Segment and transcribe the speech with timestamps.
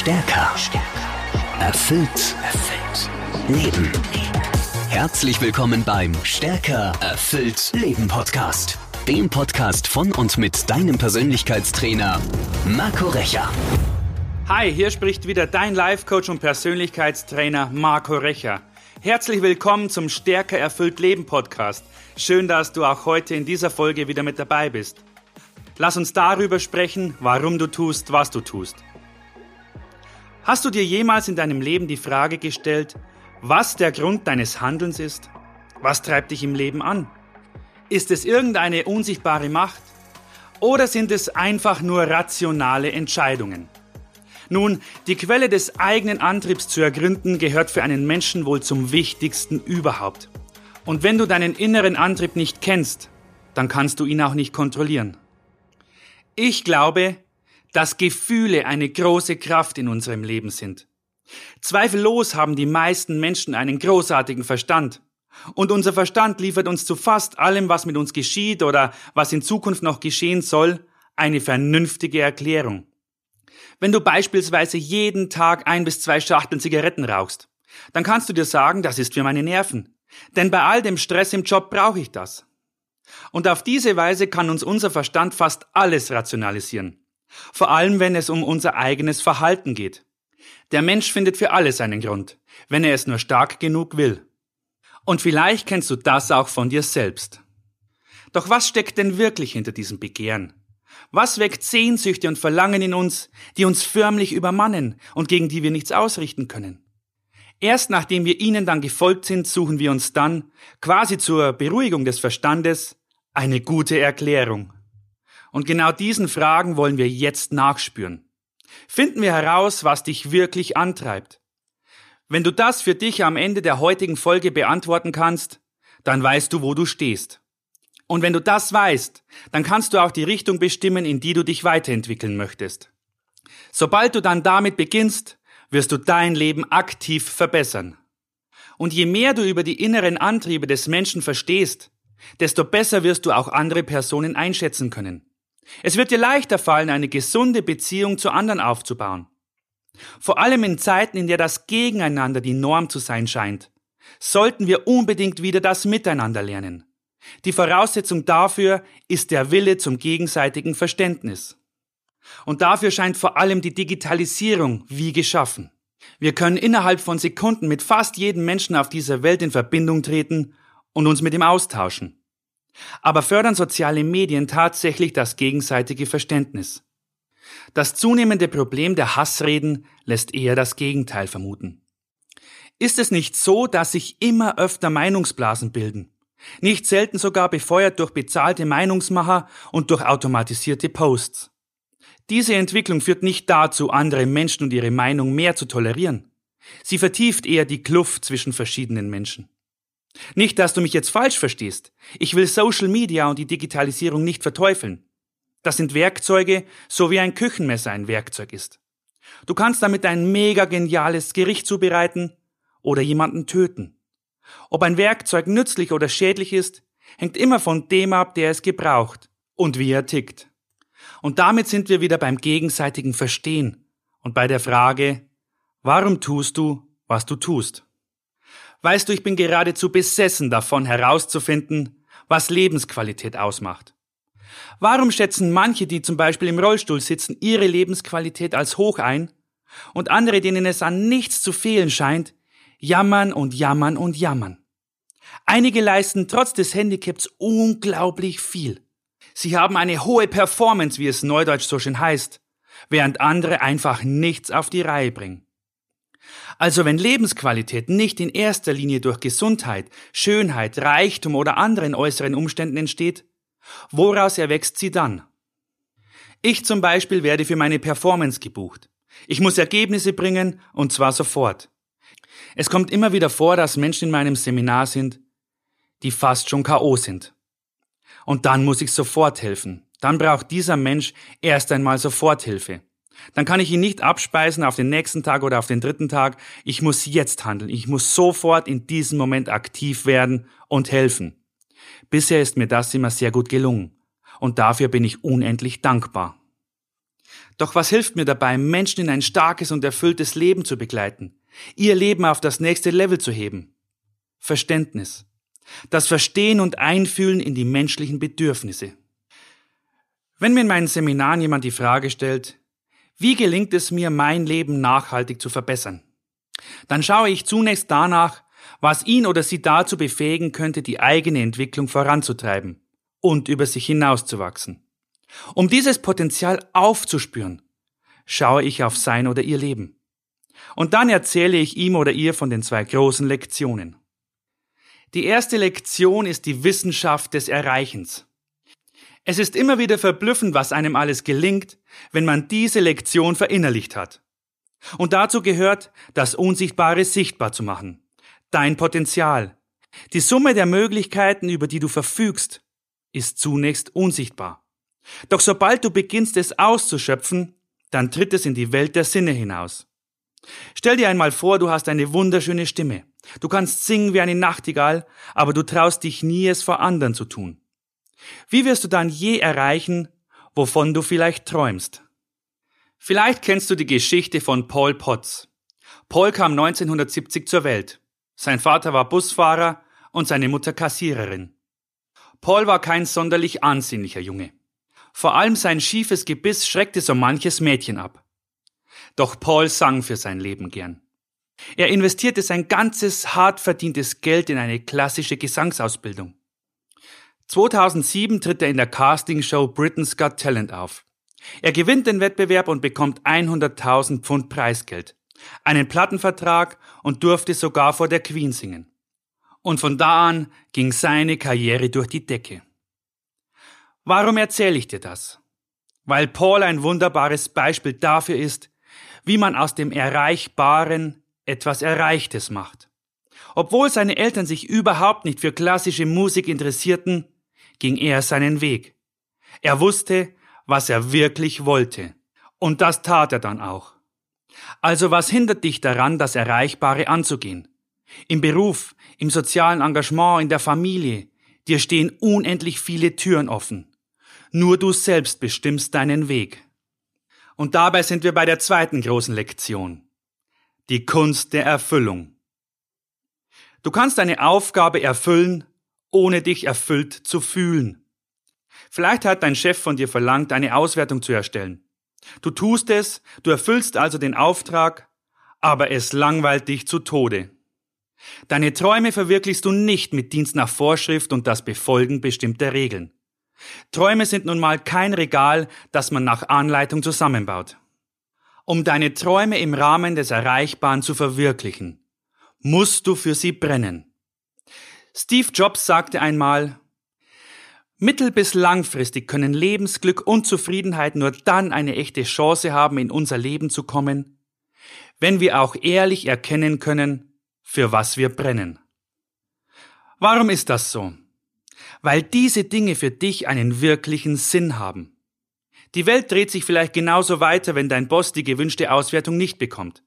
[0.00, 0.54] Stärker.
[1.60, 2.34] Erfüllt.
[2.42, 3.10] Erfüllt.
[3.48, 3.92] Leben.
[4.88, 6.92] Herzlich willkommen beim Stärker.
[7.02, 7.70] Erfüllt.
[7.74, 8.78] Leben Podcast.
[9.06, 12.18] Dem Podcast von und mit deinem Persönlichkeitstrainer
[12.64, 13.50] Marco Recher.
[14.48, 18.62] Hi, hier spricht wieder dein Life-Coach und Persönlichkeitstrainer Marco Recher.
[19.02, 21.84] Herzlich willkommen zum Stärker erfüllt Leben Podcast.
[22.16, 25.04] Schön, dass du auch heute in dieser Folge wieder mit dabei bist.
[25.76, 28.76] Lass uns darüber sprechen, warum du tust, was du tust.
[30.42, 32.94] Hast du dir jemals in deinem Leben die Frage gestellt,
[33.42, 35.30] was der Grund deines Handelns ist?
[35.82, 37.10] Was treibt dich im Leben an?
[37.90, 39.82] Ist es irgendeine unsichtbare Macht?
[40.60, 43.68] Oder sind es einfach nur rationale Entscheidungen?
[44.48, 49.60] Nun, die Quelle des eigenen Antriebs zu ergründen gehört für einen Menschen wohl zum wichtigsten
[49.60, 50.28] überhaupt.
[50.86, 53.10] Und wenn du deinen inneren Antrieb nicht kennst,
[53.54, 55.16] dann kannst du ihn auch nicht kontrollieren.
[56.34, 57.16] Ich glaube,
[57.72, 60.86] dass Gefühle eine große Kraft in unserem Leben sind.
[61.60, 65.00] Zweifellos haben die meisten Menschen einen großartigen Verstand.
[65.54, 69.42] Und unser Verstand liefert uns zu fast allem, was mit uns geschieht oder was in
[69.42, 72.86] Zukunft noch geschehen soll, eine vernünftige Erklärung.
[73.78, 77.48] Wenn du beispielsweise jeden Tag ein bis zwei Schachteln Zigaretten rauchst,
[77.92, 79.94] dann kannst du dir sagen, das ist für meine Nerven.
[80.34, 82.44] Denn bei all dem Stress im Job brauche ich das.
[83.32, 86.99] Und auf diese Weise kann uns unser Verstand fast alles rationalisieren.
[87.52, 90.04] Vor allem, wenn es um unser eigenes Verhalten geht.
[90.72, 94.26] Der Mensch findet für alles einen Grund, wenn er es nur stark genug will.
[95.04, 97.40] Und vielleicht kennst du das auch von dir selbst.
[98.32, 100.52] Doch was steckt denn wirklich hinter diesem Begehren?
[101.10, 105.70] Was weckt Sehnsüchte und Verlangen in uns, die uns förmlich übermannen und gegen die wir
[105.70, 106.84] nichts ausrichten können?
[107.60, 110.50] Erst nachdem wir ihnen dann gefolgt sind, suchen wir uns dann,
[110.80, 112.96] quasi zur Beruhigung des Verstandes,
[113.34, 114.72] eine gute Erklärung.
[115.52, 118.28] Und genau diesen Fragen wollen wir jetzt nachspüren.
[118.86, 121.40] Finden wir heraus, was dich wirklich antreibt.
[122.28, 125.60] Wenn du das für dich am Ende der heutigen Folge beantworten kannst,
[126.04, 127.40] dann weißt du, wo du stehst.
[128.06, 131.44] Und wenn du das weißt, dann kannst du auch die Richtung bestimmen, in die du
[131.44, 132.92] dich weiterentwickeln möchtest.
[133.72, 135.38] Sobald du dann damit beginnst,
[135.70, 137.96] wirst du dein Leben aktiv verbessern.
[138.78, 141.90] Und je mehr du über die inneren Antriebe des Menschen verstehst,
[142.40, 145.29] desto besser wirst du auch andere Personen einschätzen können.
[145.82, 149.26] Es wird dir leichter fallen, eine gesunde Beziehung zu anderen aufzubauen.
[150.18, 153.70] Vor allem in Zeiten, in der das Gegeneinander die Norm zu sein scheint,
[154.18, 156.84] sollten wir unbedingt wieder das Miteinander lernen.
[157.44, 161.58] Die Voraussetzung dafür ist der Wille zum gegenseitigen Verständnis.
[162.46, 165.70] Und dafür scheint vor allem die Digitalisierung wie geschaffen.
[166.18, 170.54] Wir können innerhalb von Sekunden mit fast jedem Menschen auf dieser Welt in Verbindung treten
[170.92, 172.19] und uns mit ihm austauschen.
[173.02, 176.84] Aber fördern soziale Medien tatsächlich das gegenseitige Verständnis?
[177.74, 181.82] Das zunehmende Problem der Hassreden lässt eher das Gegenteil vermuten.
[182.78, 186.12] Ist es nicht so, dass sich immer öfter Meinungsblasen bilden?
[186.60, 191.50] Nicht selten sogar befeuert durch bezahlte Meinungsmacher und durch automatisierte Posts.
[192.30, 196.32] Diese Entwicklung führt nicht dazu, andere Menschen und ihre Meinung mehr zu tolerieren.
[196.82, 199.48] Sie vertieft eher die Kluft zwischen verschiedenen Menschen.
[200.34, 201.92] Nicht, dass du mich jetzt falsch verstehst.
[202.18, 205.04] Ich will Social Media und die Digitalisierung nicht verteufeln.
[205.62, 208.80] Das sind Werkzeuge, so wie ein Küchenmesser ein Werkzeug ist.
[209.46, 212.32] Du kannst damit ein mega geniales Gericht zubereiten
[212.82, 213.98] oder jemanden töten.
[214.70, 216.82] Ob ein Werkzeug nützlich oder schädlich ist,
[217.18, 220.48] hängt immer von dem ab, der es gebraucht und wie er tickt.
[221.22, 223.84] Und damit sind wir wieder beim gegenseitigen Verstehen
[224.20, 225.28] und bei der Frage,
[225.82, 227.84] warum tust du, was du tust?
[228.82, 233.94] Weißt du, ich bin geradezu besessen davon herauszufinden, was Lebensqualität ausmacht.
[234.78, 239.30] Warum schätzen manche, die zum Beispiel im Rollstuhl sitzen, ihre Lebensqualität als hoch ein
[239.92, 242.34] und andere, denen es an nichts zu fehlen scheint,
[242.78, 244.58] jammern und jammern und jammern?
[245.44, 248.86] Einige leisten trotz des Handicaps unglaublich viel.
[249.34, 252.40] Sie haben eine hohe Performance, wie es neudeutsch so schön heißt,
[252.88, 255.46] während andere einfach nichts auf die Reihe bringen.
[256.58, 262.76] Also wenn Lebensqualität nicht in erster Linie durch Gesundheit, Schönheit, Reichtum oder anderen äußeren Umständen
[262.76, 263.24] entsteht,
[263.90, 265.22] woraus erwächst sie dann?
[266.42, 268.88] Ich zum Beispiel werde für meine Performance gebucht.
[269.26, 271.70] Ich muss Ergebnisse bringen und zwar sofort.
[272.56, 275.20] Es kommt immer wieder vor, dass Menschen in meinem Seminar sind,
[276.02, 277.34] die fast schon KO sind.
[278.24, 279.86] Und dann muss ich sofort helfen.
[280.00, 281.12] Dann braucht dieser Mensch
[281.42, 282.82] erst einmal Soforthilfe.
[283.34, 286.36] Dann kann ich ihn nicht abspeisen auf den nächsten Tag oder auf den dritten Tag.
[286.64, 287.70] Ich muss jetzt handeln.
[287.70, 291.36] Ich muss sofort in diesem Moment aktiv werden und helfen.
[292.10, 293.96] Bisher ist mir das immer sehr gut gelungen.
[294.40, 296.40] Und dafür bin ich unendlich dankbar.
[297.58, 301.34] Doch was hilft mir dabei, Menschen in ein starkes und erfülltes Leben zu begleiten,
[301.76, 303.74] ihr Leben auf das nächste Level zu heben?
[304.38, 305.26] Verständnis.
[305.90, 308.94] Das Verstehen und Einfühlen in die menschlichen Bedürfnisse.
[310.38, 312.58] Wenn mir in meinen Seminaren jemand die Frage stellt,
[313.20, 316.02] wie gelingt es mir, mein Leben nachhaltig zu verbessern?
[316.88, 318.42] Dann schaue ich zunächst danach,
[318.80, 322.80] was ihn oder sie dazu befähigen könnte, die eigene Entwicklung voranzutreiben
[323.20, 324.82] und über sich hinauszuwachsen.
[325.54, 327.60] Um dieses Potenzial aufzuspüren,
[328.24, 330.00] schaue ich auf sein oder ihr Leben.
[330.74, 333.96] Und dann erzähle ich ihm oder ihr von den zwei großen Lektionen.
[335.12, 338.26] Die erste Lektion ist die Wissenschaft des Erreichens.
[339.24, 341.78] Es ist immer wieder verblüffend, was einem alles gelingt,
[342.12, 344.22] wenn man diese Lektion verinnerlicht hat.
[344.98, 348.02] Und dazu gehört, das Unsichtbare sichtbar zu machen.
[348.50, 349.56] Dein Potenzial.
[350.12, 352.62] Die Summe der Möglichkeiten, über die du verfügst,
[353.12, 354.64] ist zunächst unsichtbar.
[355.28, 357.54] Doch sobald du beginnst, es auszuschöpfen,
[357.90, 359.86] dann tritt es in die Welt der Sinne hinaus.
[360.74, 363.04] Stell dir einmal vor, du hast eine wunderschöne Stimme.
[363.40, 367.24] Du kannst singen wie eine Nachtigall, aber du traust dich nie, es vor anderen zu
[367.24, 367.59] tun.
[368.48, 370.08] Wie wirst du dann je erreichen,
[370.54, 372.02] wovon du vielleicht träumst?
[372.98, 375.48] Vielleicht kennst du die Geschichte von Paul Potts.
[376.08, 378.00] Paul kam 1970 zur Welt.
[378.36, 379.82] Sein Vater war Busfahrer
[380.12, 381.54] und seine Mutter Kassiererin.
[382.40, 384.52] Paul war kein sonderlich ansehnlicher Junge.
[385.12, 388.24] Vor allem sein schiefes Gebiss schreckte so manches Mädchen ab.
[389.16, 391.02] Doch Paul sang für sein Leben gern.
[391.76, 396.34] Er investierte sein ganzes hart verdientes Geld in eine klassische Gesangsausbildung.
[397.50, 401.04] 2007 tritt er in der Castingshow Britain's Got Talent auf.
[401.62, 405.16] Er gewinnt den Wettbewerb und bekommt 100.000 Pfund Preisgeld,
[405.64, 408.94] einen Plattenvertrag und durfte sogar vor der Queen singen.
[409.62, 412.62] Und von da an ging seine Karriere durch die Decke.
[414.04, 415.40] Warum erzähle ich dir das?
[416.04, 418.70] Weil Paul ein wunderbares Beispiel dafür ist,
[419.24, 422.90] wie man aus dem Erreichbaren etwas Erreichtes macht.
[423.56, 427.26] Obwohl seine Eltern sich überhaupt nicht für klassische Musik interessierten,
[427.80, 428.94] ging er seinen Weg.
[429.60, 430.32] Er wusste,
[430.66, 432.14] was er wirklich wollte.
[432.60, 433.94] Und das tat er dann auch.
[434.80, 437.68] Also was hindert dich daran, das Erreichbare anzugehen?
[438.28, 441.28] Im Beruf, im sozialen Engagement, in der Familie,
[441.68, 443.96] dir stehen unendlich viele Türen offen.
[444.52, 446.64] Nur du selbst bestimmst deinen Weg.
[447.56, 450.08] Und dabei sind wir bei der zweiten großen Lektion.
[450.88, 452.36] Die Kunst der Erfüllung.
[453.82, 455.64] Du kannst eine Aufgabe erfüllen,
[456.10, 458.04] ohne dich erfüllt zu fühlen.
[458.90, 461.84] Vielleicht hat dein Chef von dir verlangt, eine Auswertung zu erstellen.
[462.42, 465.08] Du tust es, du erfüllst also den Auftrag,
[465.60, 467.50] aber es langweilt dich zu Tode.
[468.48, 473.12] Deine Träume verwirklichst du nicht mit Dienst nach Vorschrift und das Befolgen bestimmter Regeln.
[473.92, 477.76] Träume sind nun mal kein Regal, das man nach Anleitung zusammenbaut.
[478.64, 482.06] Um deine Träume im Rahmen des Erreichbaren zu verwirklichen,
[482.60, 484.09] musst du für sie brennen.
[485.14, 486.78] Steve Jobs sagte einmal,
[487.98, 493.36] Mittel- bis langfristig können Lebensglück und Zufriedenheit nur dann eine echte Chance haben, in unser
[493.36, 494.38] Leben zu kommen,
[495.18, 498.78] wenn wir auch ehrlich erkennen können, für was wir brennen.
[500.18, 501.12] Warum ist das so?
[502.02, 505.16] weil diese Dinge für dich einen wirklichen Sinn haben.
[505.94, 510.04] Die Welt dreht sich vielleicht genauso weiter, wenn dein Boss die gewünschte Auswertung nicht bekommt.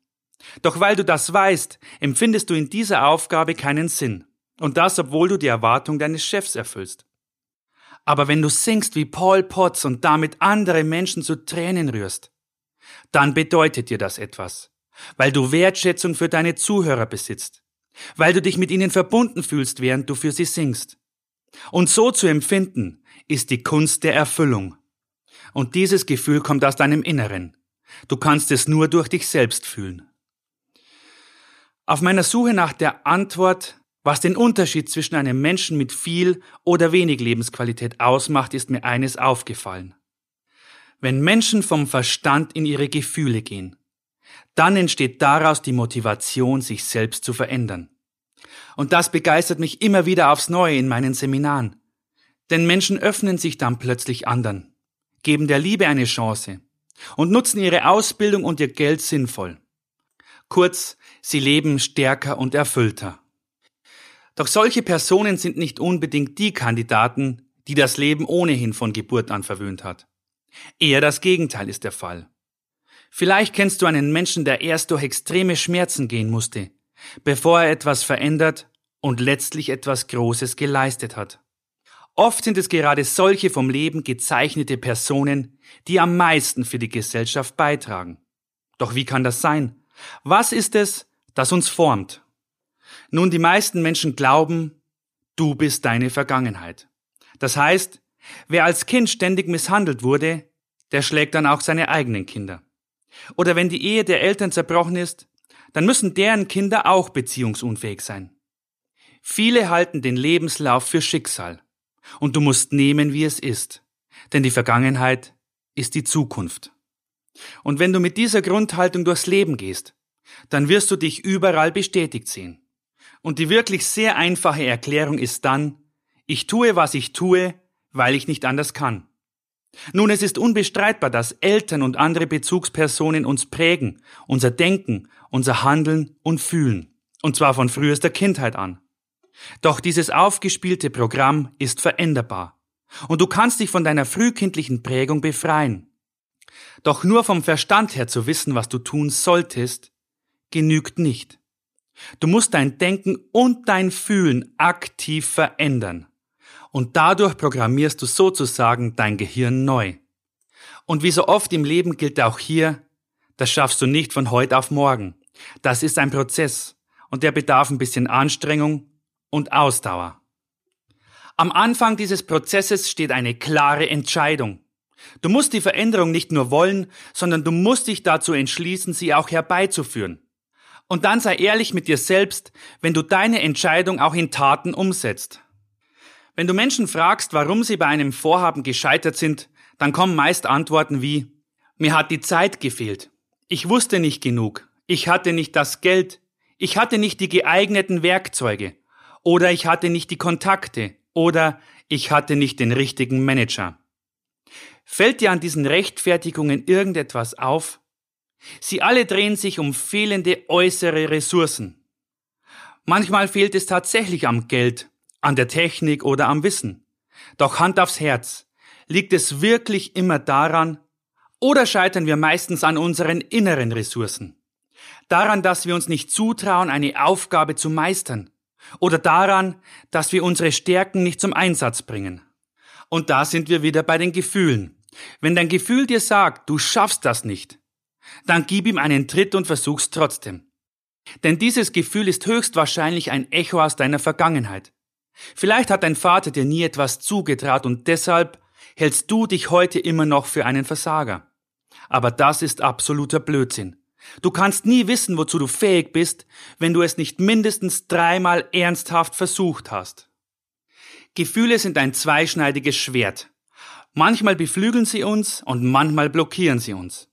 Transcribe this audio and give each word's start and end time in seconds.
Doch 0.62 0.80
weil 0.80 0.96
du 0.96 1.06
das 1.06 1.32
weißt, 1.32 1.80
empfindest 2.00 2.50
du 2.50 2.54
in 2.54 2.70
dieser 2.70 3.08
Aufgabe 3.08 3.54
keinen 3.54 3.90
Sinn. 3.90 4.26
Und 4.60 4.78
das, 4.78 5.00
obwohl 5.00 5.30
du 5.30 5.38
die 5.38 5.48
Erwartung 5.48 6.00
deines 6.00 6.24
Chefs 6.24 6.56
erfüllst. 6.56 7.06
Aber 8.06 8.28
wenn 8.28 8.42
du 8.42 8.50
singst 8.50 8.96
wie 8.96 9.06
Paul 9.06 9.44
Potts 9.44 9.86
und 9.86 10.04
damit 10.04 10.38
andere 10.40 10.84
Menschen 10.84 11.24
zu 11.24 11.46
Tränen 11.46 11.90
rührst, 11.90 12.32
dann 13.12 13.34
bedeutet 13.34 13.90
dir 13.90 13.98
das 13.98 14.18
etwas, 14.18 14.72
weil 15.16 15.32
du 15.32 15.52
Wertschätzung 15.52 16.16
für 16.16 16.30
deine 16.30 16.56
Zuhörer 16.56 17.06
besitzt, 17.06 17.64
weil 18.18 18.34
du 18.34 18.42
dich 18.42 18.58
mit 18.58 18.72
ihnen 18.72 18.92
verbunden 18.92 19.44
fühlst, 19.44 19.80
während 19.80 20.10
du 20.10 20.16
für 20.16 20.32
sie 20.32 20.46
singst, 20.46 20.98
und 21.72 21.90
so 21.90 22.12
zu 22.12 22.28
empfinden, 22.28 23.04
ist 23.28 23.50
die 23.52 23.64
Kunst 23.64 24.04
der 24.04 24.16
Erfüllung. 24.16 24.76
Und 25.54 25.76
dieses 25.76 26.06
Gefühl 26.06 26.42
kommt 26.42 26.66
aus 26.66 26.76
deinem 26.76 27.04
Inneren. 27.04 27.56
Du 28.08 28.18
kannst 28.18 28.52
es 28.52 28.68
nur 28.68 28.88
durch 28.88 29.08
dich 29.08 29.28
selbst 29.28 29.66
fühlen. 29.66 30.10
Auf 31.86 32.02
meiner 32.02 32.24
Suche 32.24 32.54
nach 32.54 32.74
der 32.74 33.06
Antwort, 33.06 33.80
was 34.04 34.20
den 34.20 34.36
Unterschied 34.36 34.90
zwischen 34.90 35.16
einem 35.16 35.40
Menschen 35.42 35.78
mit 35.78 35.92
viel 35.92 36.42
oder 36.64 36.92
wenig 36.92 37.22
Lebensqualität 37.22 38.00
ausmacht, 38.00 38.54
ist 38.54 38.70
mir 38.70 38.84
eines 38.84 39.18
aufgefallen. 39.18 39.96
Wenn 41.00 41.22
Menschen 41.22 41.64
vom 41.64 41.88
Verstand 41.88 42.54
in 42.54 42.66
ihre 42.66 42.90
Gefühle 42.90 43.42
gehen, 43.42 43.78
dann 44.56 44.76
entsteht 44.76 45.22
daraus 45.22 45.62
die 45.62 45.72
Motivation, 45.72 46.62
sich 46.62 46.84
selbst 46.84 47.24
zu 47.24 47.34
verändern. 47.34 47.90
Und 48.76 48.94
das 48.94 49.12
begeistert 49.12 49.60
mich 49.60 49.82
immer 49.82 50.06
wieder 50.06 50.32
aufs 50.32 50.50
Neue 50.50 50.78
in 50.78 50.88
meinen 50.88 51.14
Seminaren. 51.14 51.78
Denn 52.50 52.68
Menschen 52.68 53.00
öffnen 53.00 53.38
sich 53.38 53.58
dann 53.58 53.80
plötzlich 53.80 54.28
anderen, 54.28 54.76
geben 55.24 55.48
der 55.48 55.60
Liebe 55.60 55.88
eine 55.88 56.04
Chance 56.06 56.60
und 57.16 57.32
nutzen 57.32 57.60
ihre 57.60 57.88
Ausbildung 57.88 58.44
und 58.44 58.60
ihr 58.60 58.72
Geld 58.72 59.02
sinnvoll. 59.02 59.58
Kurz, 60.50 60.98
sie 61.22 61.40
leben 61.40 61.80
stärker 61.80 62.38
und 62.38 62.54
erfüllter. 62.54 63.23
Doch 64.36 64.48
solche 64.48 64.82
Personen 64.82 65.38
sind 65.38 65.58
nicht 65.58 65.80
unbedingt 65.80 66.40
die 66.40 66.54
Kandidaten, 66.54 67.50
die 67.68 67.76
das 67.76 67.98
Leben 67.98 68.26
ohnehin 68.26 68.74
von 68.74 68.94
Geburt 68.94 69.32
an 69.32 69.44
verwöhnt 69.44 69.84
hat. 69.84 70.08
Eher 70.80 71.02
das 71.02 71.22
Gegenteil 71.22 71.70
ist 71.70 71.84
der 71.84 71.92
Fall. 71.92 72.30
Vielleicht 73.10 73.54
kennst 73.54 73.82
du 73.82 73.86
einen 73.86 74.12
Menschen, 74.12 74.44
der 74.44 74.62
erst 74.62 74.92
durch 74.92 75.04
extreme 75.04 75.56
Schmerzen 75.56 76.08
gehen 76.08 76.32
musste, 76.32 76.72
bevor 77.24 77.62
er 77.62 77.72
etwas 77.72 78.04
verändert 78.04 78.70
und 79.02 79.20
letztlich 79.20 79.70
etwas 79.70 80.08
Großes 80.08 80.56
geleistet 80.56 81.16
hat. 81.16 81.40
Oft 82.16 82.44
sind 82.44 82.58
es 82.58 82.70
gerade 82.70 83.04
solche 83.04 83.50
vom 83.50 83.70
Leben 83.70 84.04
gezeichnete 84.04 84.78
Personen, 84.78 85.60
die 85.88 86.00
am 86.00 86.18
meisten 86.18 86.66
für 86.66 86.80
die 86.80 86.90
Gesellschaft 86.90 87.58
beitragen. 87.58 88.18
Doch 88.78 88.96
wie 88.96 89.06
kann 89.06 89.24
das 89.24 89.42
sein? 89.42 89.84
Was 90.24 90.52
ist 90.52 90.76
es, 90.76 91.08
das 91.34 91.52
uns 91.52 91.70
formt? 91.70 92.23
Nun, 93.14 93.30
die 93.30 93.38
meisten 93.38 93.84
Menschen 93.84 94.16
glauben, 94.16 94.82
du 95.36 95.54
bist 95.54 95.86
deine 95.86 96.10
Vergangenheit. 96.10 96.90
Das 97.38 97.56
heißt, 97.56 98.02
wer 98.48 98.66
als 98.66 98.88
Kind 98.88 99.08
ständig 99.08 99.48
misshandelt 99.48 100.02
wurde, 100.02 100.50
der 100.92 101.04
schlägt 101.04 101.36
dann 101.36 101.46
auch 101.46 101.62
seine 101.62 101.90
eigenen 101.90 102.26
Kinder. 102.26 102.64
Oder 103.36 103.56
wenn 103.56 103.70
die 103.70 103.86
Ehe 103.86 104.04
der 104.04 104.22
Eltern 104.22 104.52
zerbrochen 104.52 104.96
ist, 104.96 105.28
dann 105.74 105.86
müssen 105.86 106.16
deren 106.16 106.48
Kinder 106.48 106.88
auch 106.88 107.10
beziehungsunfähig 107.10 108.02
sein. 108.02 108.36
Viele 109.22 109.70
halten 109.70 110.02
den 110.02 110.18
Lebenslauf 110.18 110.88
für 110.88 111.04
Schicksal. 111.04 111.62
Und 112.20 112.36
du 112.36 112.42
musst 112.42 112.74
nehmen, 112.74 113.14
wie 113.14 113.26
es 113.26 113.38
ist. 113.38 113.84
Denn 114.34 114.42
die 114.42 114.50
Vergangenheit 114.50 115.36
ist 115.76 115.94
die 115.94 116.04
Zukunft. 116.04 116.72
Und 117.64 117.78
wenn 117.78 117.94
du 117.94 118.00
mit 118.00 118.18
dieser 118.18 118.42
Grundhaltung 118.42 119.06
durchs 119.06 119.28
Leben 119.28 119.56
gehst, 119.56 119.94
dann 120.50 120.68
wirst 120.68 120.90
du 120.90 120.96
dich 120.96 121.24
überall 121.24 121.72
bestätigt 121.72 122.28
sehen. 122.28 122.63
Und 123.24 123.40
die 123.40 123.50
wirklich 123.50 123.88
sehr 123.88 124.18
einfache 124.18 124.66
Erklärung 124.66 125.18
ist 125.18 125.46
dann, 125.46 125.78
ich 126.28 126.46
tue, 126.46 126.76
was 126.76 126.94
ich 126.94 127.14
tue, 127.14 127.56
weil 127.92 128.14
ich 128.16 128.28
nicht 128.28 128.46
anders 128.46 128.74
kann. 128.74 129.08
Nun, 129.94 130.10
es 130.12 130.22
ist 130.22 130.38
unbestreitbar, 130.38 131.10
dass 131.10 131.32
Eltern 131.32 131.82
und 131.82 131.98
andere 131.98 132.28
Bezugspersonen 132.28 133.26
uns 133.26 133.48
prägen, 133.48 134.04
unser 134.28 134.52
Denken, 134.52 135.10
unser 135.32 135.64
Handeln 135.64 136.16
und 136.22 136.40
Fühlen. 136.42 136.94
Und 137.22 137.36
zwar 137.36 137.54
von 137.54 137.70
frühester 137.70 138.10
Kindheit 138.10 138.56
an. 138.56 138.80
Doch 139.62 139.80
dieses 139.80 140.10
aufgespielte 140.10 140.90
Programm 140.90 141.56
ist 141.58 141.82
veränderbar. 141.82 142.60
Und 143.08 143.22
du 143.22 143.28
kannst 143.28 143.60
dich 143.60 143.72
von 143.72 143.84
deiner 143.84 144.06
frühkindlichen 144.06 144.84
Prägung 144.84 145.22
befreien. 145.22 145.88
Doch 146.84 147.04
nur 147.04 147.24
vom 147.24 147.42
Verstand 147.42 147.96
her 147.96 148.08
zu 148.08 148.28
wissen, 148.28 148.54
was 148.54 148.70
du 148.70 148.78
tun 148.78 149.10
solltest, 149.10 149.92
genügt 150.52 151.00
nicht. 151.00 151.40
Du 152.20 152.28
musst 152.28 152.54
dein 152.54 152.78
Denken 152.78 153.18
und 153.32 153.68
dein 153.70 153.92
Fühlen 153.92 154.54
aktiv 154.58 155.28
verändern. 155.28 156.08
Und 156.72 156.98
dadurch 156.98 157.38
programmierst 157.38 158.02
du 158.02 158.06
sozusagen 158.06 158.96
dein 158.96 159.18
Gehirn 159.18 159.64
neu. 159.66 159.96
Und 160.86 161.04
wie 161.04 161.12
so 161.12 161.28
oft 161.28 161.54
im 161.54 161.64
Leben 161.64 161.98
gilt 161.98 162.20
auch 162.20 162.40
hier, 162.40 162.82
das 163.38 163.52
schaffst 163.52 163.82
du 163.82 163.86
nicht 163.86 164.14
von 164.14 164.32
heute 164.32 164.58
auf 164.58 164.72
morgen. 164.72 165.16
Das 165.62 165.84
ist 165.84 165.98
ein 166.00 166.12
Prozess 166.12 166.76
und 167.10 167.24
der 167.24 167.32
bedarf 167.32 167.70
ein 167.70 167.78
bisschen 167.78 168.08
Anstrengung 168.08 168.90
und 169.30 169.52
Ausdauer. 169.52 170.20
Am 171.38 171.52
Anfang 171.52 171.98
dieses 171.98 172.24
Prozesses 172.24 172.90
steht 172.90 173.12
eine 173.12 173.36
klare 173.36 173.90
Entscheidung. 173.90 174.60
Du 175.22 175.30
musst 175.30 175.54
die 175.54 175.62
Veränderung 175.62 176.12
nicht 176.12 176.32
nur 176.32 176.52
wollen, 176.52 176.88
sondern 177.14 177.44
du 177.44 177.52
musst 177.52 177.88
dich 177.88 178.04
dazu 178.04 178.34
entschließen, 178.34 178.94
sie 178.94 179.14
auch 179.14 179.30
herbeizuführen. 179.30 180.23
Und 180.94 181.06
dann 181.06 181.20
sei 181.20 181.38
ehrlich 181.38 181.74
mit 181.74 181.88
dir 181.88 181.98
selbst, 181.98 182.52
wenn 182.80 182.94
du 182.94 183.02
deine 183.02 183.42
Entscheidung 183.42 184.00
auch 184.00 184.14
in 184.14 184.30
Taten 184.30 184.76
umsetzt. 184.76 185.42
Wenn 186.36 186.46
du 186.46 186.54
Menschen 186.54 186.88
fragst, 186.88 187.34
warum 187.34 187.64
sie 187.64 187.78
bei 187.78 187.88
einem 187.88 188.14
Vorhaben 188.14 188.62
gescheitert 188.62 189.18
sind, 189.18 189.50
dann 189.80 189.92
kommen 189.92 190.16
meist 190.16 190.46
Antworten 190.46 191.02
wie 191.02 191.32
Mir 191.80 191.98
hat 191.98 192.12
die 192.12 192.20
Zeit 192.20 192.60
gefehlt. 192.60 193.10
Ich 193.48 193.70
wusste 193.70 194.00
nicht 194.00 194.22
genug. 194.22 194.70
Ich 194.86 195.08
hatte 195.08 195.34
nicht 195.34 195.56
das 195.56 195.82
Geld. 195.82 196.22
Ich 196.60 196.78
hatte 196.78 197.00
nicht 197.00 197.20
die 197.22 197.30
geeigneten 197.30 198.04
Werkzeuge 198.04 198.76
oder 199.24 199.52
ich 199.52 199.66
hatte 199.66 199.90
nicht 199.90 200.12
die 200.12 200.20
Kontakte 200.20 200.94
oder 201.16 201.60
ich 201.88 202.12
hatte 202.12 202.36
nicht 202.36 202.60
den 202.60 202.72
richtigen 202.72 203.26
Manager. 203.26 203.80
Fällt 204.86 205.22
dir 205.22 205.32
an 205.32 205.40
diesen 205.40 205.66
Rechtfertigungen 205.66 206.68
irgendetwas 206.68 207.34
auf? 207.34 207.80
Sie 208.60 208.82
alle 208.82 209.06
drehen 209.06 209.36
sich 209.36 209.60
um 209.60 209.74
fehlende 209.74 210.44
äußere 210.50 211.10
Ressourcen. 211.10 211.84
Manchmal 212.86 213.28
fehlt 213.28 213.56
es 213.56 213.66
tatsächlich 213.66 214.28
am 214.28 214.48
Geld, 214.48 214.90
an 215.22 215.36
der 215.36 215.48
Technik 215.48 216.04
oder 216.04 216.28
am 216.28 216.44
Wissen. 216.44 216.86
Doch 217.38 217.60
Hand 217.60 217.80
aufs 217.80 218.00
Herz, 218.00 218.48
liegt 218.88 219.14
es 219.14 219.42
wirklich 219.42 219.96
immer 219.96 220.20
daran, 220.20 220.80
oder 221.40 221.66
scheitern 221.66 222.06
wir 222.06 222.16
meistens 222.16 222.64
an 222.64 222.78
unseren 222.78 223.22
inneren 223.22 223.72
Ressourcen? 223.72 224.36
Daran, 225.08 225.42
dass 225.42 225.66
wir 225.66 225.76
uns 225.76 225.88
nicht 225.88 226.12
zutrauen, 226.12 226.70
eine 226.70 227.04
Aufgabe 227.04 227.56
zu 227.56 227.70
meistern, 227.70 228.30
oder 228.80 228.98
daran, 228.98 229.56
dass 229.92 230.12
wir 230.12 230.24
unsere 230.24 230.52
Stärken 230.52 231.04
nicht 231.04 231.20
zum 231.20 231.34
Einsatz 231.34 231.82
bringen. 231.82 232.22
Und 232.90 233.10
da 233.10 233.26
sind 233.26 233.50
wir 233.50 233.62
wieder 233.62 233.84
bei 233.84 233.98
den 233.98 234.12
Gefühlen. 234.12 234.78
Wenn 235.20 235.36
dein 235.36 235.50
Gefühl 235.50 235.86
dir 235.86 236.00
sagt, 236.00 236.50
du 236.50 236.58
schaffst 236.58 237.06
das 237.06 237.26
nicht, 237.26 237.60
dann 238.26 238.46
gib 238.46 238.68
ihm 238.68 238.78
einen 238.78 239.08
Tritt 239.08 239.36
und 239.36 239.48
versuch's 239.48 239.90
trotzdem. 239.90 240.52
Denn 241.24 241.40
dieses 241.40 241.72
Gefühl 241.72 242.08
ist 242.08 242.26
höchstwahrscheinlich 242.26 243.12
ein 243.12 243.32
Echo 243.32 243.62
aus 243.62 243.76
deiner 243.76 244.00
Vergangenheit. 244.00 244.74
Vielleicht 245.36 245.70
hat 245.70 245.84
dein 245.84 245.96
Vater 245.96 246.32
dir 246.32 246.46
nie 246.46 246.64
etwas 246.64 247.00
zugetraut 247.00 247.66
und 247.66 247.88
deshalb 247.88 248.42
hältst 248.76 249.12
du 249.12 249.28
dich 249.28 249.50
heute 249.50 249.80
immer 249.80 250.06
noch 250.06 250.26
für 250.26 250.46
einen 250.46 250.66
Versager. 250.66 251.32
Aber 251.90 252.12
das 252.12 252.42
ist 252.42 252.62
absoluter 252.62 253.20
Blödsinn. 253.20 253.78
Du 254.22 254.32
kannst 254.32 254.66
nie 254.66 254.88
wissen, 254.88 255.18
wozu 255.18 255.40
du 255.40 255.48
fähig 255.48 255.94
bist, 255.94 256.26
wenn 256.60 256.74
du 256.74 256.82
es 256.82 256.98
nicht 256.98 257.20
mindestens 257.20 257.88
dreimal 257.88 258.48
ernsthaft 258.52 259.16
versucht 259.16 259.72
hast. 259.72 260.10
Gefühle 261.16 261.60
sind 261.60 261.78
ein 261.78 261.94
zweischneidiges 261.94 262.76
Schwert. 262.76 263.30
Manchmal 263.94 264.36
beflügeln 264.36 264.86
sie 264.86 265.04
uns 265.04 265.44
und 265.44 265.64
manchmal 265.64 266.10
blockieren 266.10 266.60
sie 266.60 266.74
uns. 266.74 267.08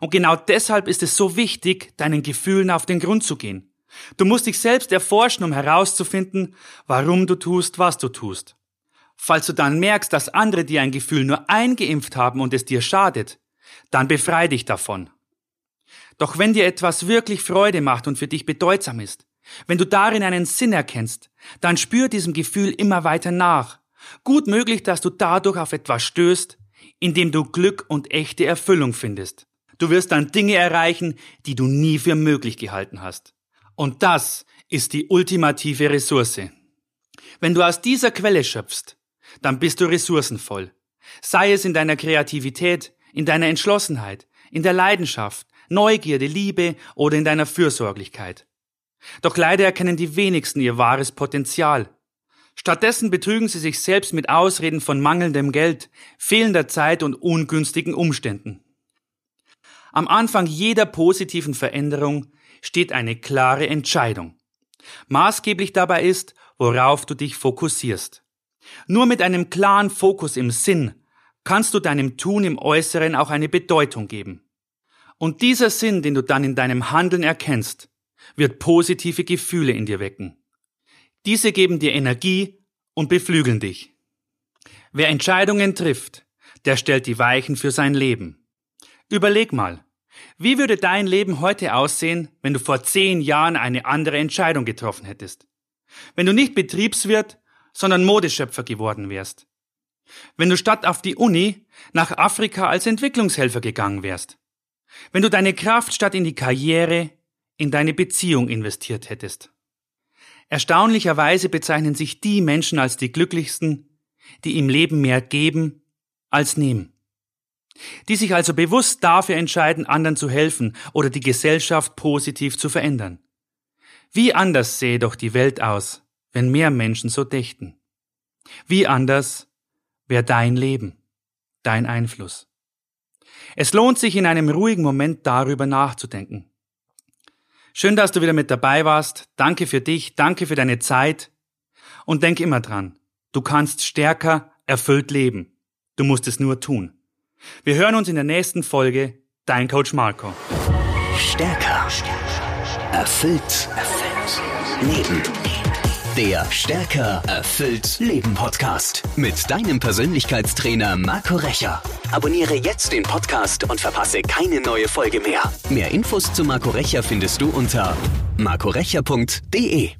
Und 0.00 0.10
genau 0.10 0.36
deshalb 0.36 0.88
ist 0.88 1.02
es 1.02 1.16
so 1.16 1.36
wichtig, 1.36 1.96
deinen 1.96 2.22
Gefühlen 2.22 2.70
auf 2.70 2.86
den 2.86 3.00
Grund 3.00 3.24
zu 3.24 3.36
gehen. 3.36 3.72
Du 4.16 4.24
musst 4.24 4.46
dich 4.46 4.58
selbst 4.58 4.92
erforschen, 4.92 5.44
um 5.44 5.52
herauszufinden, 5.52 6.54
warum 6.86 7.26
du 7.26 7.34
tust, 7.34 7.78
was 7.78 7.98
du 7.98 8.08
tust. 8.08 8.56
Falls 9.16 9.46
du 9.46 9.54
dann 9.54 9.80
merkst, 9.80 10.12
dass 10.12 10.28
andere 10.28 10.64
dir 10.64 10.82
ein 10.82 10.90
Gefühl 10.90 11.24
nur 11.24 11.48
eingeimpft 11.48 12.16
haben 12.16 12.40
und 12.40 12.52
es 12.52 12.64
dir 12.64 12.82
schadet, 12.82 13.38
dann 13.90 14.08
befrei 14.08 14.48
dich 14.48 14.64
davon. 14.64 15.10
Doch 16.18 16.38
wenn 16.38 16.52
dir 16.52 16.66
etwas 16.66 17.06
wirklich 17.06 17.42
Freude 17.42 17.80
macht 17.80 18.06
und 18.06 18.18
für 18.18 18.28
dich 18.28 18.46
bedeutsam 18.46 19.00
ist, 19.00 19.26
wenn 19.66 19.78
du 19.78 19.86
darin 19.86 20.22
einen 20.22 20.44
Sinn 20.44 20.72
erkennst, 20.72 21.30
dann 21.60 21.76
spür 21.76 22.08
diesem 22.08 22.32
Gefühl 22.32 22.70
immer 22.70 23.04
weiter 23.04 23.30
nach. 23.30 23.78
Gut 24.24 24.46
möglich, 24.46 24.82
dass 24.82 25.00
du 25.00 25.10
dadurch 25.10 25.56
auf 25.56 25.72
etwas 25.72 26.02
stößt, 26.02 26.58
in 26.98 27.14
dem 27.14 27.32
du 27.32 27.44
Glück 27.44 27.84
und 27.88 28.10
echte 28.10 28.44
Erfüllung 28.44 28.92
findest. 28.92 29.46
Du 29.78 29.90
wirst 29.90 30.12
dann 30.12 30.32
Dinge 30.32 30.54
erreichen, 30.54 31.14
die 31.44 31.54
du 31.54 31.66
nie 31.66 31.98
für 31.98 32.14
möglich 32.14 32.56
gehalten 32.56 33.02
hast. 33.02 33.34
Und 33.74 34.02
das 34.02 34.46
ist 34.68 34.92
die 34.92 35.06
ultimative 35.08 35.90
Ressource. 35.90 36.40
Wenn 37.40 37.54
du 37.54 37.62
aus 37.62 37.80
dieser 37.80 38.10
Quelle 38.10 38.42
schöpfst, 38.42 38.96
dann 39.42 39.58
bist 39.58 39.80
du 39.80 39.86
ressourcenvoll. 39.86 40.72
Sei 41.20 41.52
es 41.52 41.64
in 41.64 41.74
deiner 41.74 41.96
Kreativität, 41.96 42.94
in 43.12 43.26
deiner 43.26 43.46
Entschlossenheit, 43.46 44.26
in 44.50 44.62
der 44.62 44.72
Leidenschaft, 44.72 45.46
Neugierde, 45.68 46.26
Liebe 46.26 46.76
oder 46.94 47.16
in 47.18 47.24
deiner 47.24 47.46
Fürsorglichkeit. 47.46 48.46
Doch 49.22 49.36
leider 49.36 49.64
erkennen 49.64 49.96
die 49.96 50.16
wenigsten 50.16 50.60
ihr 50.60 50.78
wahres 50.78 51.12
Potenzial. 51.12 51.90
Stattdessen 52.54 53.10
betrügen 53.10 53.48
sie 53.48 53.58
sich 53.58 53.80
selbst 53.80 54.12
mit 54.14 54.28
Ausreden 54.28 54.80
von 54.80 55.00
mangelndem 55.00 55.52
Geld, 55.52 55.90
fehlender 56.18 56.68
Zeit 56.68 57.02
und 57.02 57.14
ungünstigen 57.14 57.94
Umständen. 57.94 58.64
Am 59.96 60.08
Anfang 60.08 60.44
jeder 60.44 60.84
positiven 60.84 61.54
Veränderung 61.54 62.26
steht 62.60 62.92
eine 62.92 63.16
klare 63.16 63.66
Entscheidung. 63.66 64.36
Maßgeblich 65.08 65.72
dabei 65.72 66.02
ist, 66.02 66.34
worauf 66.58 67.06
du 67.06 67.14
dich 67.14 67.34
fokussierst. 67.34 68.22
Nur 68.88 69.06
mit 69.06 69.22
einem 69.22 69.48
klaren 69.48 69.88
Fokus 69.88 70.36
im 70.36 70.50
Sinn 70.50 70.92
kannst 71.44 71.72
du 71.72 71.80
deinem 71.80 72.18
Tun 72.18 72.44
im 72.44 72.58
Äußeren 72.58 73.14
auch 73.14 73.30
eine 73.30 73.48
Bedeutung 73.48 74.06
geben. 74.06 74.46
Und 75.16 75.40
dieser 75.40 75.70
Sinn, 75.70 76.02
den 76.02 76.12
du 76.12 76.20
dann 76.20 76.44
in 76.44 76.54
deinem 76.54 76.90
Handeln 76.90 77.22
erkennst, 77.22 77.88
wird 78.34 78.58
positive 78.58 79.24
Gefühle 79.24 79.72
in 79.72 79.86
dir 79.86 79.98
wecken. 79.98 80.36
Diese 81.24 81.52
geben 81.52 81.78
dir 81.78 81.94
Energie 81.94 82.62
und 82.92 83.08
beflügeln 83.08 83.60
dich. 83.60 83.96
Wer 84.92 85.08
Entscheidungen 85.08 85.74
trifft, 85.74 86.26
der 86.66 86.76
stellt 86.76 87.06
die 87.06 87.18
Weichen 87.18 87.56
für 87.56 87.70
sein 87.70 87.94
Leben. 87.94 88.46
Überleg 89.08 89.54
mal, 89.54 89.85
wie 90.38 90.58
würde 90.58 90.76
dein 90.76 91.06
Leben 91.06 91.40
heute 91.40 91.74
aussehen, 91.74 92.28
wenn 92.42 92.52
du 92.52 92.58
vor 92.58 92.82
zehn 92.82 93.20
Jahren 93.20 93.56
eine 93.56 93.84
andere 93.86 94.18
Entscheidung 94.18 94.64
getroffen 94.64 95.04
hättest? 95.04 95.46
Wenn 96.14 96.26
du 96.26 96.32
nicht 96.32 96.54
Betriebswirt, 96.54 97.38
sondern 97.72 98.04
Modeschöpfer 98.04 98.62
geworden 98.62 99.10
wärst? 99.10 99.46
Wenn 100.36 100.48
du 100.48 100.56
statt 100.56 100.86
auf 100.86 101.02
die 101.02 101.16
Uni 101.16 101.66
nach 101.92 102.16
Afrika 102.16 102.68
als 102.68 102.86
Entwicklungshelfer 102.86 103.60
gegangen 103.60 104.02
wärst? 104.02 104.38
wenn 105.12 105.22
du 105.22 105.30
deine 105.30 105.54
Kraft 105.54 105.94
statt 105.94 106.14
in 106.14 106.24
die 106.24 106.34
Karriere 106.34 107.10
in 107.56 107.70
deine 107.70 107.94
Beziehung 107.94 108.48
investiert 108.48 109.08
hättest. 109.08 109.50
Erstaunlicherweise 110.48 111.48
bezeichnen 111.48 111.94
sich 111.94 112.20
die 112.20 112.40
Menschen 112.40 112.78
als 112.78 112.96
die 112.96 113.10
glücklichsten, 113.10 113.98
die 114.44 114.58
im 114.58 114.68
Leben 114.68 115.00
mehr 115.00 115.20
geben 115.20 115.82
als 116.30 116.56
nehmen. 116.56 116.92
Die 118.08 118.16
sich 118.16 118.34
also 118.34 118.54
bewusst 118.54 119.04
dafür 119.04 119.36
entscheiden, 119.36 119.86
anderen 119.86 120.16
zu 120.16 120.28
helfen 120.28 120.76
oder 120.92 121.10
die 121.10 121.20
Gesellschaft 121.20 121.96
positiv 121.96 122.56
zu 122.58 122.68
verändern. 122.68 123.18
Wie 124.12 124.34
anders 124.34 124.78
sähe 124.78 124.98
doch 124.98 125.14
die 125.14 125.34
Welt 125.34 125.60
aus, 125.60 126.02
wenn 126.32 126.50
mehr 126.50 126.70
Menschen 126.70 127.10
so 127.10 127.24
dächten. 127.24 127.76
Wie 128.66 128.86
anders 128.86 129.48
wäre 130.06 130.24
dein 130.24 130.56
Leben, 130.56 130.96
dein 131.62 131.86
Einfluss. 131.86 132.48
Es 133.56 133.72
lohnt 133.72 133.98
sich 133.98 134.16
in 134.16 134.26
einem 134.26 134.48
ruhigen 134.48 134.82
Moment 134.82 135.26
darüber 135.26 135.66
nachzudenken. 135.66 136.50
Schön, 137.72 137.96
dass 137.96 138.12
du 138.12 138.22
wieder 138.22 138.32
mit 138.32 138.50
dabei 138.50 138.84
warst. 138.84 139.28
Danke 139.36 139.66
für 139.66 139.80
dich, 139.80 140.14
danke 140.14 140.46
für 140.46 140.54
deine 140.54 140.78
Zeit. 140.78 141.30
Und 142.06 142.22
denk 142.22 142.40
immer 142.40 142.60
dran, 142.60 142.98
du 143.32 143.42
kannst 143.42 143.84
stärker, 143.84 144.50
erfüllt 144.64 145.10
leben. 145.10 145.58
Du 145.96 146.04
musst 146.04 146.26
es 146.26 146.40
nur 146.40 146.60
tun. 146.60 146.95
Wir 147.64 147.74
hören 147.74 147.94
uns 147.94 148.08
in 148.08 148.14
der 148.14 148.24
nächsten 148.24 148.62
Folge. 148.62 149.14
Dein 149.44 149.68
Coach 149.68 149.92
Marco. 149.92 150.32
Stärker. 151.18 151.86
Erfüllt. 152.92 153.68
Erfüllt. 153.76 154.06
Leben. 154.82 155.22
Der 156.16 156.50
Stärker 156.50 157.22
erfüllt 157.26 157.98
Leben 157.98 158.32
Podcast 158.34 159.02
mit 159.16 159.50
deinem 159.50 159.78
Persönlichkeitstrainer 159.78 160.96
Marco 160.96 161.36
Recher. 161.36 161.82
Abonniere 162.10 162.54
jetzt 162.54 162.90
den 162.92 163.02
Podcast 163.02 163.68
und 163.68 163.80
verpasse 163.80 164.22
keine 164.22 164.60
neue 164.62 164.88
Folge 164.88 165.20
mehr. 165.20 165.42
Mehr 165.68 165.90
Infos 165.90 166.32
zu 166.32 166.42
Marco 166.44 166.70
Recher 166.70 167.02
findest 167.02 167.42
du 167.42 167.50
unter 167.50 167.94
marcorecher.de. 168.38 169.90